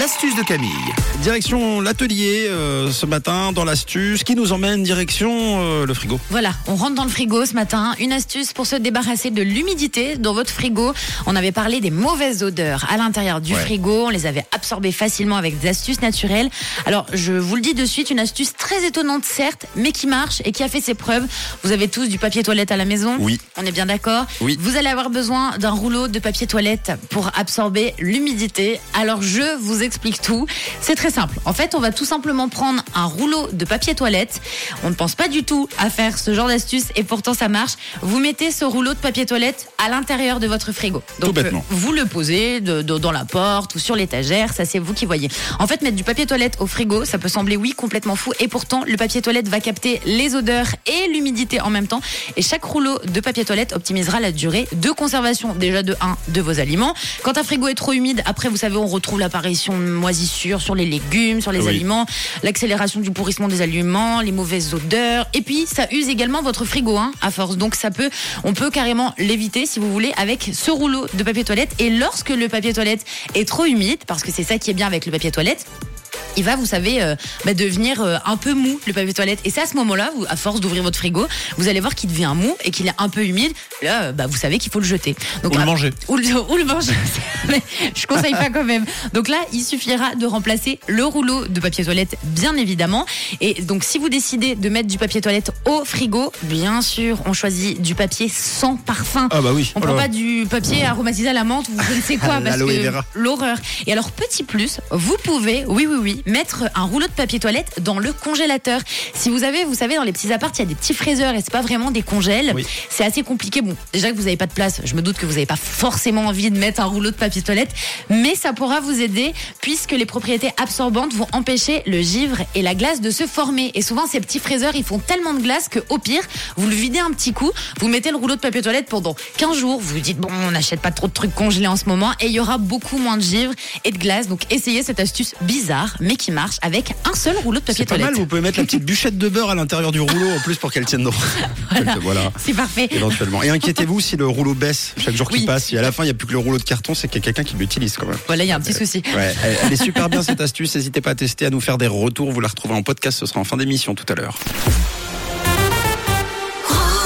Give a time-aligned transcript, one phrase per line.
[0.00, 0.70] l'astuce de Camille.
[1.22, 5.30] Direction l'atelier euh, ce matin dans l'astuce qui nous emmène direction
[5.60, 6.18] euh, le frigo.
[6.30, 7.92] Voilà, on rentre dans le frigo ce matin.
[8.00, 10.94] Une astuce pour se débarrasser de l'humidité dans votre frigo.
[11.26, 13.60] On avait parlé des mauvaises odeurs à l'intérieur du Ouais.
[13.60, 14.06] frigo.
[14.06, 16.48] On les avait absorbées facilement avec des astuces naturelles.
[16.86, 20.40] Alors, je vous le dis de suite, une astuce très étonnante certes, mais qui marche
[20.46, 21.26] et qui a fait ses preuves.
[21.62, 23.38] Vous avez tous du papier toilette à la maison Oui.
[23.58, 24.56] On est bien d'accord Oui.
[24.58, 28.80] Vous allez avoir besoin d'un rouleau de papier toilette pour absorber l'humidité.
[28.94, 30.46] Alors, je vous explique tout.
[30.80, 31.34] C'est très simple.
[31.44, 34.40] En fait, on va tout simplement prendre un rouleau de papier toilette.
[34.84, 37.72] On ne pense pas du tout à faire ce genre d'astuce et pourtant ça marche.
[38.02, 41.02] Vous mettez ce rouleau de papier toilette à l'intérieur de votre frigo.
[41.20, 41.64] Tout bêtement.
[41.70, 44.94] euh, vous le posez de- de- dans la porte ou sur l'étagère, ça c'est vous
[44.94, 45.28] qui voyez.
[45.58, 48.46] En fait, mettre du papier toilette au frigo, ça peut sembler oui complètement fou et
[48.46, 52.00] pourtant le papier toilette va capter les odeurs et l'humidité en même temps
[52.36, 56.40] et chaque rouleau de papier toilette optimisera la durée de conservation déjà de 1 de
[56.40, 56.94] vos aliments.
[57.24, 60.86] Quand un frigo est trop humide, après vous savez, on retrouve l'apparition moisissures sur les
[60.86, 61.68] légumes, sur les Oui.
[61.68, 62.06] aliments,
[62.42, 66.96] l'accélération du pourrissement des aliments, les mauvaises odeurs et puis ça use également votre frigo
[66.96, 67.56] hein, à force.
[67.56, 68.10] Donc ça peut
[68.44, 72.30] on peut carrément l'éviter si vous voulez avec ce rouleau de papier toilette et lorsque
[72.30, 73.04] le papier toilette
[73.34, 75.66] est trop humide parce que c'est ça qui est bien avec le papier toilette
[76.36, 77.14] il va, vous savez, euh,
[77.44, 79.40] bah, devenir euh, un peu mou, le papier toilette.
[79.44, 81.26] Et c'est à ce moment-là, vous- à force d'ouvrir votre frigo,
[81.58, 83.52] vous allez voir qu'il devient mou et qu'il est un peu humide.
[83.82, 85.14] Là, euh, bah, vous savez qu'il faut le jeter.
[85.42, 85.90] Donc, Ou le ah, manger.
[86.08, 86.92] Ou le, ou le manger.
[87.48, 87.62] Mais
[87.94, 88.84] je conseille pas quand même.
[89.12, 93.06] Donc là, il suffira de remplacer le rouleau de papier toilette, bien évidemment.
[93.40, 97.32] Et donc, si vous décidez de mettre du papier toilette au frigo, bien sûr, on
[97.32, 99.28] choisit du papier sans parfum.
[99.30, 99.72] Ah bah oui.
[99.74, 102.40] On Oh prend pas du papier aromatisé à la menthe ou je ne sais quoi
[102.44, 103.56] parce que l'horreur.
[103.86, 107.80] Et alors petit plus, vous pouvez, oui oui oui, mettre un rouleau de papier toilette
[107.82, 108.80] dans le congélateur.
[109.14, 111.34] Si vous avez, vous savez, dans les petits apparts, il y a des petits fraiseurs
[111.34, 112.52] et c'est pas vraiment des congèles.
[112.54, 112.66] Oui.
[112.88, 113.62] C'est assez compliqué.
[113.62, 115.56] Bon, déjà que vous n'avez pas de place, je me doute que vous n'avez pas
[115.56, 117.70] forcément envie de mettre un rouleau de papier toilette,
[118.08, 122.74] mais ça pourra vous aider puisque les propriétés absorbantes vont empêcher le givre et la
[122.74, 123.70] glace de se former.
[123.74, 126.22] Et souvent, ces petits fraiseurs, ils font tellement de glace que au pire,
[126.56, 127.50] vous le videz un petit coup,
[127.80, 130.50] vous mettez le rouleau de papier toilette pendant 15 jours, vous vous dites bon, on
[130.50, 133.16] n'achète pas trop de trucs congelés en ce moment et il y aura beaucoup moins
[133.16, 133.52] de givre
[133.84, 134.28] et de glace.
[134.28, 137.84] Donc essayez cette astuce bizarre mais qui marche avec un seul rouleau de papier C'est
[137.84, 138.12] pas toilette.
[138.12, 140.56] mal, vous pouvez mettre la petite bûchette de beurre à l'intérieur du rouleau en plus
[140.56, 141.14] pour qu'elle tienne droit.
[141.70, 141.96] Voilà.
[142.00, 142.32] voilà.
[142.36, 142.88] C'est parfait.
[142.90, 143.42] Éventuellement.
[143.42, 145.46] Et inquiétez-vous si le rouleau baisse chaque jour qui Oui.
[145.46, 145.66] passe.
[145.66, 147.20] Si à la fin il n'y a plus que le rouleau de carton, c'est qu'il
[147.20, 148.18] y a quelqu'un qui l'utilise quand même.
[148.26, 149.02] Voilà, il y a un petit souci.
[149.14, 150.74] Ouais, elle, elle est super bien cette astuce.
[150.74, 152.30] N'hésitez pas à tester, à nous faire des retours.
[152.32, 153.18] Vous la retrouvez en podcast.
[153.18, 154.36] Ce sera en fin d'émission tout à l'heure.